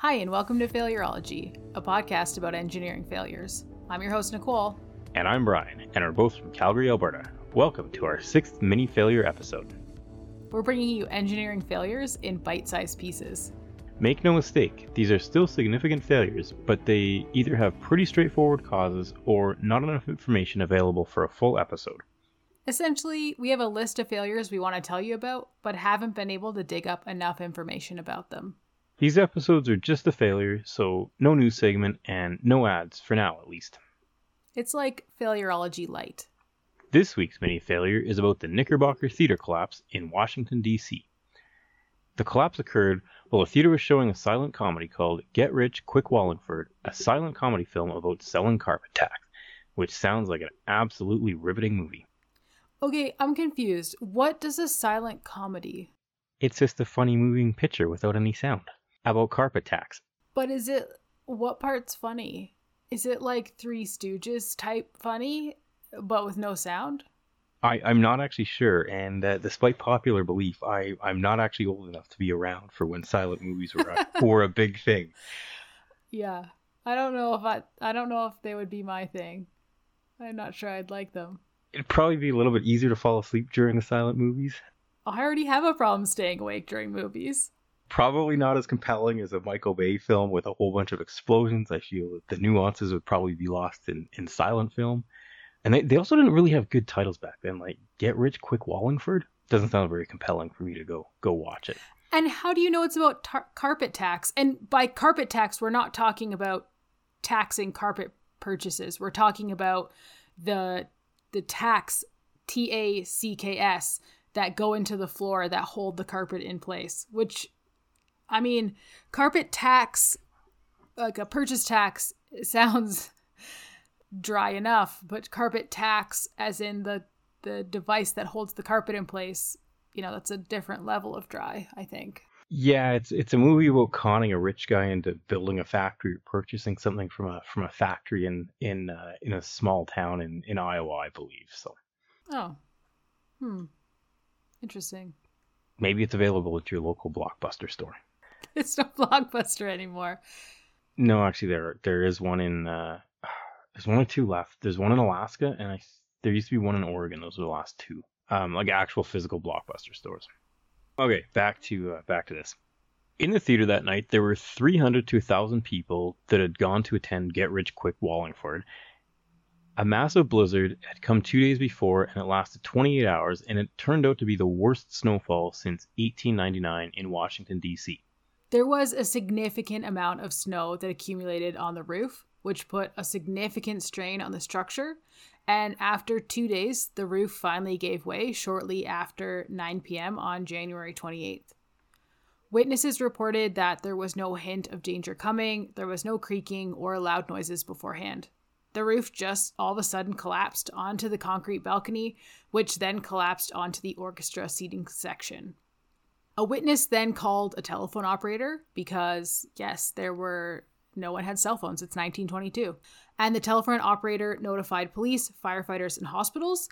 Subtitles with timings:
[0.00, 3.66] Hi, and welcome to Failurology, a podcast about engineering failures.
[3.90, 4.80] I'm your host, Nicole.
[5.14, 7.30] And I'm Brian, and we're both from Calgary, Alberta.
[7.52, 9.74] Welcome to our sixth mini failure episode.
[10.50, 13.52] We're bringing you engineering failures in bite sized pieces.
[13.98, 19.12] Make no mistake, these are still significant failures, but they either have pretty straightforward causes
[19.26, 22.00] or not enough information available for a full episode.
[22.66, 26.14] Essentially, we have a list of failures we want to tell you about, but haven't
[26.14, 28.54] been able to dig up enough information about them.
[29.00, 33.40] These episodes are just a failure, so no news segment and no ads, for now
[33.40, 33.78] at least.
[34.54, 36.28] It's like Failurology Light.
[36.90, 41.06] This week's mini failure is about the Knickerbocker Theater collapse in Washington, D.C.
[42.16, 46.10] The collapse occurred while a theater was showing a silent comedy called Get Rich Quick
[46.10, 49.28] Wallingford, a silent comedy film about selling carpet tacks,
[49.76, 52.04] which sounds like an absolutely riveting movie.
[52.82, 53.96] Okay, I'm confused.
[54.00, 55.94] What does a silent comedy?
[56.38, 58.68] It's just a funny moving picture without any sound
[59.04, 60.00] about carpet tacks.
[60.34, 60.88] But is it
[61.26, 62.54] what part's funny?
[62.90, 65.56] Is it like Three Stooges type funny,
[66.00, 67.04] but with no sound?
[67.62, 71.88] I, I'm not actually sure, and uh, despite popular belief, I, I'm not actually old
[71.88, 75.12] enough to be around for when silent movies were a, were a big thing.
[76.10, 76.46] Yeah,
[76.86, 79.46] I don't know if I I don't know if they would be my thing.
[80.18, 81.38] I'm not sure I'd like them.
[81.72, 84.56] It'd probably be a little bit easier to fall asleep during the silent movies.
[85.06, 87.52] I already have a problem staying awake during movies.
[87.90, 91.70] Probably not as compelling as a Michael Bay film with a whole bunch of explosions.
[91.70, 95.04] I feel that the nuances would probably be lost in, in silent film.
[95.64, 98.66] And they, they also didn't really have good titles back then, like Get Rich Quick
[98.66, 99.26] Wallingford.
[99.50, 101.76] Doesn't sound very compelling for me to go go watch it.
[102.12, 104.32] And how do you know it's about tar- carpet tacks?
[104.36, 106.68] And by carpet tax, we're not talking about
[107.22, 108.98] taxing carpet purchases.
[108.98, 109.92] We're talking about
[110.38, 110.86] the
[111.32, 112.04] the tacks
[112.46, 114.00] T A C K S
[114.32, 117.06] that go into the floor that hold the carpet in place.
[117.10, 117.48] Which,
[118.30, 118.76] I mean,
[119.12, 120.16] carpet tax,
[120.96, 123.10] like a purchase tax, sounds
[124.20, 127.04] dry enough, but carpet tacks, as in the
[127.42, 129.56] the device that holds the carpet in place,
[129.94, 131.68] you know, that's a different level of dry.
[131.74, 132.22] I think.
[132.52, 136.22] Yeah, it's it's a movie about conning a rich guy into building a factory or
[136.26, 140.42] purchasing something from a from a factory in in uh, in a small town in
[140.46, 141.48] in Iowa, I believe.
[141.52, 141.74] So.
[142.32, 142.56] Oh.
[143.40, 143.64] Hmm.
[144.62, 145.14] Interesting.
[145.78, 147.94] Maybe it's available at your local blockbuster store.
[148.56, 150.20] It's no blockbuster anymore.
[150.96, 152.66] No, actually, there there is one in.
[152.66, 153.00] Uh,
[153.74, 154.56] there's one or two left.
[154.60, 155.80] There's one in Alaska, and I
[156.22, 157.20] there used to be one in Oregon.
[157.20, 158.02] Those are the last two.
[158.28, 160.28] Um, like actual physical blockbuster stores.
[160.98, 162.54] Okay, back to uh, back to this.
[163.18, 166.96] In the theater that night, there were 300 to 1,000 people that had gone to
[166.96, 168.64] attend Get Rich Quick Wallingford.
[169.76, 173.68] A massive blizzard had come two days before, and it lasted 28 hours, and it
[173.76, 178.02] turned out to be the worst snowfall since 1899 in Washington, D.C.
[178.50, 183.04] There was a significant amount of snow that accumulated on the roof, which put a
[183.04, 184.96] significant strain on the structure.
[185.46, 190.18] And after two days, the roof finally gave way shortly after 9 p.m.
[190.18, 191.52] on January 28th.
[192.50, 196.98] Witnesses reported that there was no hint of danger coming, there was no creaking or
[196.98, 198.28] loud noises beforehand.
[198.72, 202.16] The roof just all of a sudden collapsed onto the concrete balcony,
[202.50, 205.54] which then collapsed onto the orchestra seating section.
[206.40, 210.64] A witness then called a telephone operator because, yes, there were
[210.96, 211.82] no one had cell phones.
[211.82, 212.76] It's 1922.
[213.18, 216.70] And the telephone operator notified police, firefighters, and hospitals.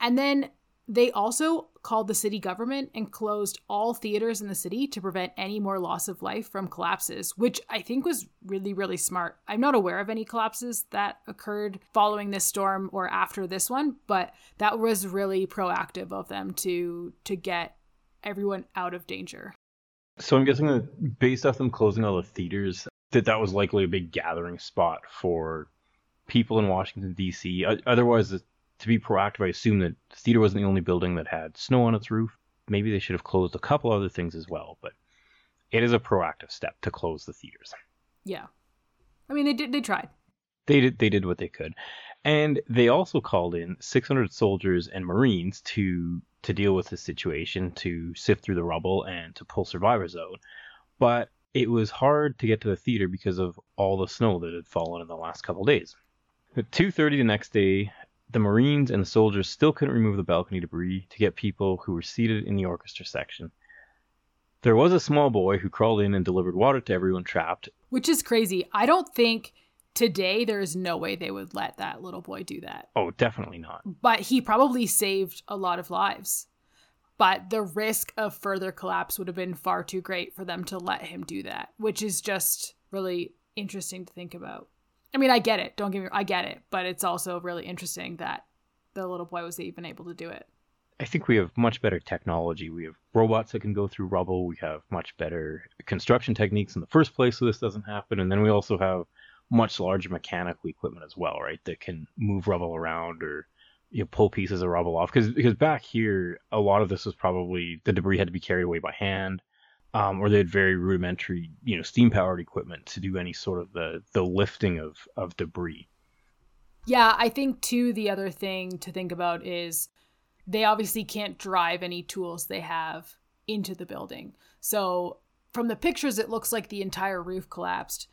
[0.00, 0.48] And then
[0.88, 5.34] they also called the city government and closed all theaters in the city to prevent
[5.36, 9.36] any more loss of life from collapses, which I think was really, really smart.
[9.46, 13.96] I'm not aware of any collapses that occurred following this storm or after this one,
[14.06, 17.76] but that was really proactive of them to to get
[18.24, 19.54] everyone out of danger.
[20.18, 23.84] So I'm guessing that based off them closing all the theaters, that that was likely
[23.84, 25.68] a big gathering spot for
[26.26, 27.64] people in Washington D.C.
[27.86, 31.56] Otherwise, to be proactive, I assume that the theater wasn't the only building that had
[31.56, 32.36] snow on its roof.
[32.68, 34.92] Maybe they should have closed a couple other things as well, but
[35.70, 37.74] it is a proactive step to close the theaters.
[38.24, 38.46] Yeah,
[39.28, 39.72] I mean they did.
[39.72, 40.08] They tried.
[40.66, 40.98] They did.
[40.98, 41.74] They did what they could,
[42.24, 47.70] and they also called in 600 soldiers and Marines to to deal with the situation,
[47.72, 50.40] to sift through the rubble, and to pull survivors out.
[50.98, 54.54] But it was hard to get to the theater because of all the snow that
[54.54, 55.96] had fallen in the last couple days.
[56.56, 57.92] At 2:30 the next day,
[58.30, 61.92] the Marines and the soldiers still couldn't remove the balcony debris to get people who
[61.92, 63.50] were seated in the orchestra section.
[64.62, 67.68] There was a small boy who crawled in and delivered water to everyone trapped.
[67.88, 68.68] Which is crazy.
[68.72, 69.52] I don't think
[69.94, 72.88] today there is no way they would let that little boy do that.
[72.96, 73.82] Oh, definitely not.
[73.84, 76.46] But he probably saved a lot of lives.
[77.18, 80.78] but the risk of further collapse would have been far too great for them to
[80.78, 84.68] let him do that, which is just really interesting to think about.
[85.14, 85.76] I mean, I get it.
[85.76, 88.46] Don't get me I get it, but it's also really interesting that
[88.94, 90.46] the little boy was even able to do it.
[90.98, 92.70] I think we have much better technology.
[92.70, 94.46] We have robots that can go through rubble.
[94.46, 98.20] We have much better construction techniques in the first place so this doesn't happen.
[98.20, 99.04] And then we also have
[99.50, 101.60] much larger mechanical equipment as well, right?
[101.64, 103.46] That can move rubble around or
[103.90, 105.12] you know, pull pieces of rubble off.
[105.12, 108.40] Because because back here a lot of this was probably the debris had to be
[108.40, 109.42] carried away by hand
[109.94, 113.60] um, or they had very rudimentary you know steam powered equipment to do any sort
[113.60, 115.88] of the the lifting of of debris.
[116.86, 119.88] Yeah i think too the other thing to think about is
[120.46, 123.14] they obviously can't drive any tools they have
[123.46, 124.32] into the building.
[124.60, 125.18] So
[125.52, 128.08] from the pictures it looks like the entire roof collapsed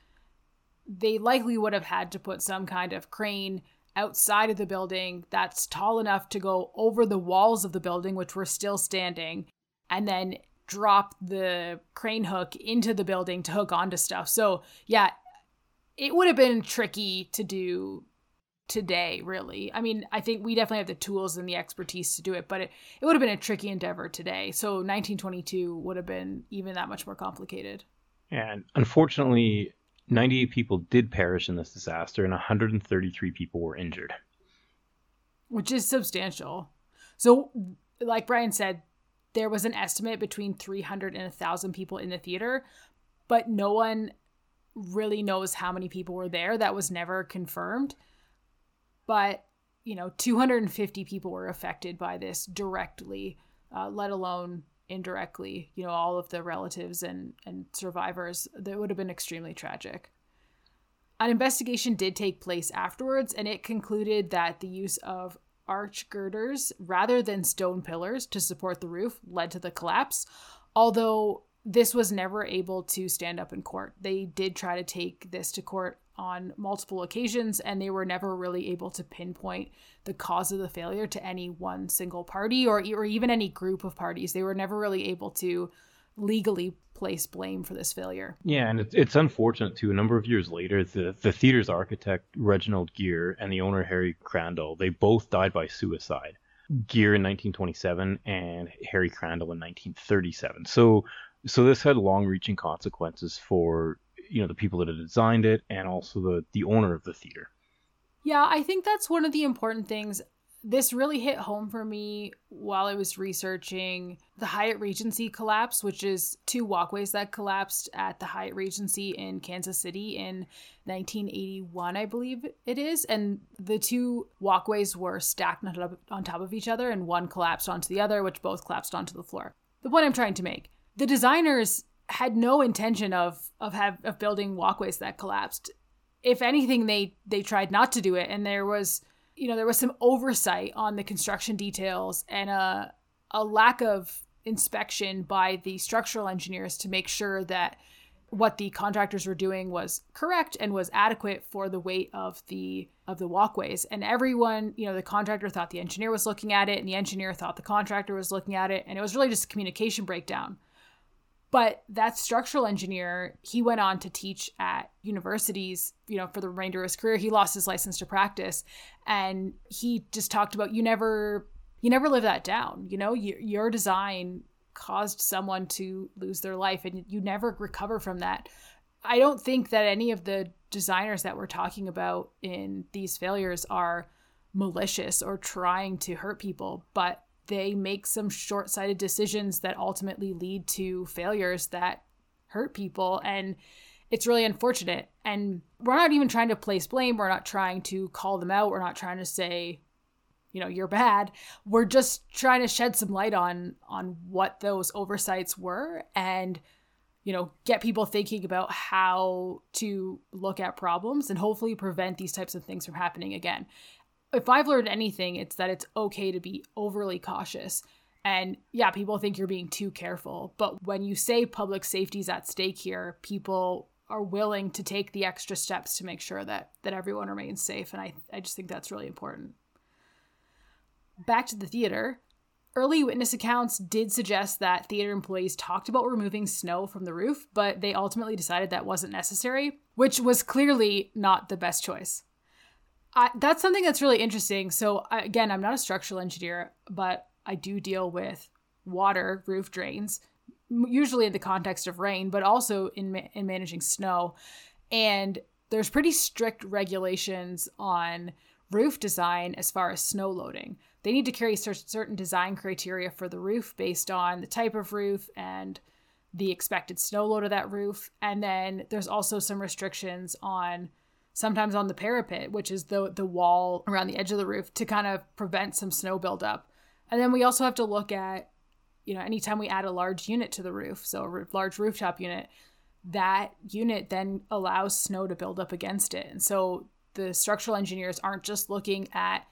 [0.88, 3.62] they likely would have had to put some kind of crane
[3.96, 8.16] outside of the building that's tall enough to go over the walls of the building,
[8.16, 9.46] which were still standing,
[9.90, 10.36] and then
[10.68, 14.30] drop the crane hook into the building to hook onto stuff.
[14.30, 15.10] So, yeah,
[15.98, 18.04] it would have been tricky to do
[18.68, 19.74] today, really.
[19.74, 22.48] I mean, I think we definitely have the tools and the expertise to do it,
[22.48, 24.52] but it, it would have been a tricky endeavor today.
[24.52, 27.84] So, 1922 would have been even that much more complicated.
[28.30, 29.74] And unfortunately,
[30.10, 34.14] 98 people did perish in this disaster and 133 people were injured.
[35.50, 36.70] Which is substantial.
[37.18, 37.52] So,
[38.00, 38.84] like Brian said,
[39.34, 42.66] there was an estimate between 300 and 1,000 people in the theater,
[43.28, 44.12] but no one
[44.76, 46.58] really knows how many people were there.
[46.58, 47.96] That was never confirmed.
[49.06, 49.44] But,
[49.84, 53.38] you know, 250 people were affected by this directly,
[53.76, 58.90] uh, let alone indirectly, you know, all of the relatives and, and survivors, that would
[58.90, 60.12] have been extremely tragic.
[61.20, 65.38] An investigation did take place afterwards, and it concluded that the use of
[65.68, 70.26] arch girders rather than stone pillars to support the roof led to the collapse,
[70.76, 73.94] although this was never able to stand up in court.
[74.00, 78.36] They did try to take this to court on multiple occasions, and they were never
[78.36, 79.70] really able to pinpoint
[80.06, 83.84] the cause of the failure to any one single party or, or even any group
[83.84, 84.34] of parties.
[84.34, 85.72] They were never really able to
[86.16, 88.36] legally place blame for this failure.
[88.44, 89.92] Yeah, and it's, it's unfortunate too.
[89.92, 94.16] A number of years later, the, the theater's architect, Reginald Geare, and the owner, Harry
[94.24, 96.38] Crandall, they both died by suicide.
[96.88, 100.66] Geare in 1927 and Harry Crandall in 1937.
[100.66, 101.06] So
[101.46, 105.88] so this had long-reaching consequences for you know the people that had designed it and
[105.88, 107.50] also the the owner of the theater.
[108.24, 110.22] Yeah, I think that's one of the important things.
[110.64, 116.04] This really hit home for me while I was researching the Hyatt Regency collapse, which
[116.04, 120.46] is two walkways that collapsed at the Hyatt Regency in Kansas City in
[120.86, 123.06] 1981, I believe it is.
[123.06, 125.64] And the two walkways were stacked
[126.12, 129.14] on top of each other, and one collapsed onto the other, which both collapsed onto
[129.14, 129.54] the floor.
[129.84, 134.20] The point I'm trying to make the designers had no intention of of have of
[134.20, 135.72] building walkways that collapsed.
[136.24, 139.02] If anything, they they tried not to do it, and there was
[139.36, 142.94] you know there was some oversight on the construction details and a
[143.32, 147.76] a lack of inspection by the structural engineers to make sure that
[148.30, 152.88] what the contractors were doing was correct and was adequate for the weight of the
[153.08, 153.86] of the walkways.
[153.86, 156.96] And everyone you know the contractor thought the engineer was looking at it and the
[156.96, 158.86] engineer thought the contractor was looking at it.
[158.88, 160.58] And it was really just a communication breakdown
[161.50, 166.50] but that structural engineer, he went on to teach at universities, you know, for the
[166.50, 167.16] remainder of his career.
[167.16, 168.66] He lost his license to practice.
[169.06, 171.48] And he just talked about you never
[171.82, 172.88] you never live that down.
[172.90, 174.42] You know, your, your design
[174.74, 178.50] caused someone to lose their life and you never recover from that.
[179.04, 183.66] I don't think that any of the designers that we're talking about in these failures
[183.70, 184.10] are
[184.54, 190.34] malicious or trying to hurt people, but they make some short sighted decisions that ultimately
[190.34, 192.04] lead to failures that
[192.48, 193.22] hurt people.
[193.24, 193.56] And
[194.10, 195.10] it's really unfortunate.
[195.26, 197.18] And we're not even trying to place blame.
[197.18, 198.72] We're not trying to call them out.
[198.72, 199.82] We're not trying to say,
[200.52, 201.32] you know, you're bad.
[201.66, 206.60] We're just trying to shed some light on on what those oversights were and
[207.28, 212.32] you know, get people thinking about how to look at problems and hopefully prevent these
[212.32, 213.66] types of things from happening again
[214.34, 217.84] if I've learned anything, it's that it's okay to be overly cautious.
[218.26, 220.54] And yeah, people think you're being too careful.
[220.58, 225.12] But when you say public safety is at stake here, people are willing to take
[225.12, 227.94] the extra steps to make sure that that everyone remains safe.
[227.94, 229.52] And I, I just think that's really important.
[231.26, 232.20] Back to the theater.
[232.76, 237.48] Early witness accounts did suggest that theater employees talked about removing snow from the roof,
[237.54, 242.24] but they ultimately decided that wasn't necessary, which was clearly not the best choice.
[243.18, 244.70] I, that's something that's really interesting.
[244.70, 248.48] So again, I'm not a structural engineer, but I do deal with
[248.86, 250.20] water roof drains,
[250.70, 254.36] usually in the context of rain, but also in, in managing snow.
[254.92, 255.40] And
[255.72, 258.34] there's pretty strict regulations on
[258.70, 260.78] roof design as far as snow loading.
[261.02, 264.94] They need to carry certain design criteria for the roof based on the type of
[264.94, 265.80] roof and
[266.36, 268.12] the expected snow load of that roof.
[268.22, 270.90] And then there's also some restrictions on
[271.38, 274.74] sometimes on the parapet, which is the the wall around the edge of the roof
[274.74, 276.68] to kind of prevent some snow buildup.
[277.12, 278.50] And then we also have to look at,
[279.06, 282.20] you know, anytime we add a large unit to the roof, so a large rooftop
[282.20, 282.48] unit,
[283.06, 286.26] that unit then allows snow to build up against it.
[286.28, 289.46] And so the structural engineers aren't just looking at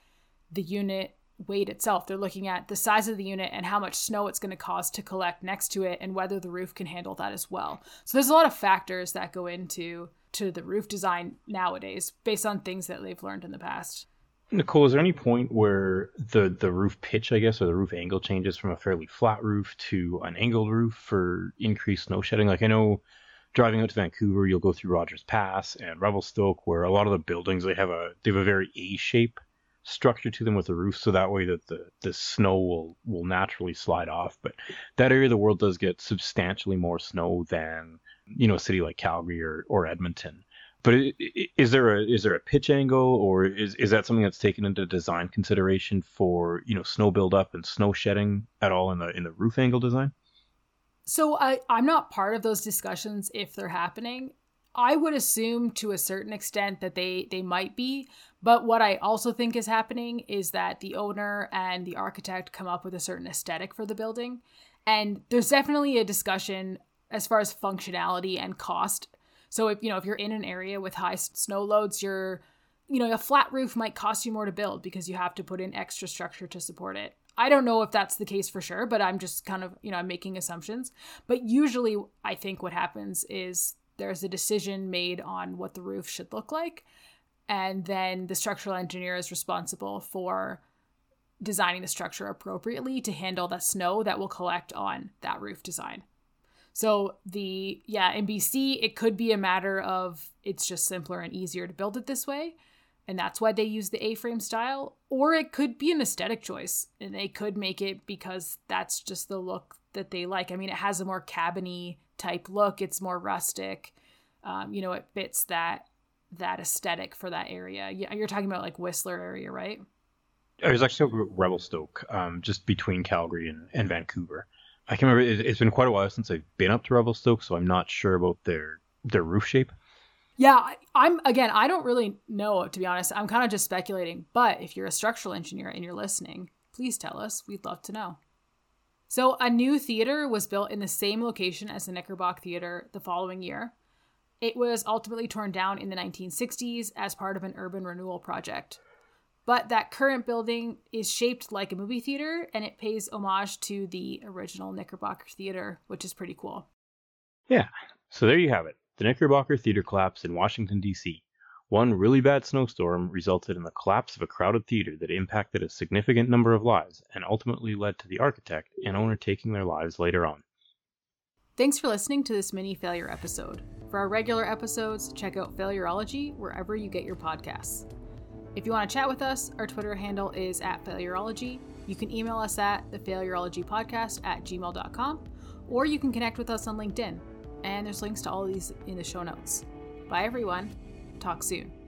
[0.50, 1.14] the unit
[1.46, 2.08] weight itself.
[2.08, 4.56] They're looking at the size of the unit and how much snow it's going to
[4.56, 7.80] cause to collect next to it and whether the roof can handle that as well.
[8.04, 12.46] So there's a lot of factors that go into to the roof design nowadays based
[12.46, 14.06] on things that they've learned in the past.
[14.52, 17.92] Nicole, is there any point where the the roof pitch, I guess, or the roof
[17.92, 22.46] angle changes from a fairly flat roof to an angled roof for increased snow shedding?
[22.46, 23.02] Like I know
[23.54, 27.12] driving out to Vancouver, you'll go through Rogers Pass and Revelstoke, where a lot of
[27.12, 29.40] the buildings they have a they have a very A shape
[29.86, 33.24] structure to them with the roof, so that way that the the snow will will
[33.24, 34.38] naturally slide off.
[34.42, 34.54] But
[34.96, 38.80] that area of the world does get substantially more snow than you know a city
[38.80, 40.44] like Calgary or, or Edmonton.
[40.82, 40.94] But
[41.56, 44.64] is there a is there a pitch angle, or is is that something that's taken
[44.64, 49.08] into design consideration for you know snow buildup and snow shedding at all in the
[49.16, 50.12] in the roof angle design?
[51.04, 54.32] So I I'm not part of those discussions if they're happening.
[54.76, 58.08] I would assume to a certain extent that they they might be,
[58.46, 62.66] but what I also think is happening is that the owner and the architect come
[62.66, 64.40] up with a certain aesthetic for the building,
[64.86, 66.78] and there's definitely a discussion
[67.10, 69.08] as far as functionality and cost
[69.56, 72.42] so if you know if you're in an area with high snow loads, you're
[72.88, 75.44] you know a flat roof might cost you more to build because you have to
[75.44, 77.14] put in extra structure to support it.
[77.38, 79.90] I don't know if that's the case for sure, but I'm just kind of, you
[79.90, 80.92] know, I'm making assumptions.
[81.26, 86.08] But usually I think what happens is there's a decision made on what the roof
[86.08, 86.84] should look like
[87.48, 90.60] and then the structural engineer is responsible for
[91.42, 96.02] designing the structure appropriately to handle the snow that will collect on that roof design.
[96.72, 101.32] So the yeah, in BC it could be a matter of it's just simpler and
[101.32, 102.54] easier to build it this way,
[103.08, 106.88] and that's why they use the A-frame style, or it could be an aesthetic choice
[107.00, 110.52] and they could make it because that's just the look that they like.
[110.52, 112.82] I mean, it has a more cabiny type look.
[112.82, 113.94] It's more rustic.
[114.44, 115.86] Um, you know, it fits that
[116.38, 117.90] that aesthetic for that area.
[117.90, 119.80] Yeah, you're talking about like Whistler area, right?
[120.62, 124.46] I was actually talking about Revelstoke, um, just between Calgary and, and Vancouver.
[124.88, 125.30] I can remember.
[125.30, 127.90] It, has been quite a while since I've been up to Revelstoke, so I'm not
[127.90, 129.72] sure about their their roof shape.
[130.36, 131.50] Yeah, I'm again.
[131.50, 133.12] I don't really know to be honest.
[133.14, 134.26] I'm kind of just speculating.
[134.32, 137.42] But if you're a structural engineer and you're listening, please tell us.
[137.48, 138.18] We'd love to know.
[139.08, 143.00] So a new theater was built in the same location as the Knickerbocker Theater the
[143.00, 143.72] following year.
[144.40, 148.78] It was ultimately torn down in the 1960s as part of an urban renewal project.
[149.46, 153.86] But that current building is shaped like a movie theater and it pays homage to
[153.86, 156.66] the original Knickerbocker Theater, which is pretty cool.
[157.48, 157.68] Yeah.
[158.10, 158.76] So there you have it.
[158.98, 161.22] The Knickerbocker Theater collapsed in Washington, D.C.
[161.68, 165.68] One really bad snowstorm resulted in the collapse of a crowded theater that impacted a
[165.68, 169.98] significant number of lives and ultimately led to the architect and owner taking their lives
[169.98, 170.42] later on.
[171.56, 173.62] Thanks for listening to this mini failure episode.
[173.90, 177.86] For our regular episodes, check out Failurology wherever you get your podcasts.
[178.56, 181.60] If you want to chat with us, our Twitter handle is at Failurology.
[181.86, 185.20] You can email us at the Podcast at gmail.com,
[185.68, 187.18] or you can connect with us on LinkedIn.
[187.64, 189.64] And there's links to all of these in the show notes.
[190.08, 190.74] Bye, everyone.
[191.20, 191.85] Talk soon.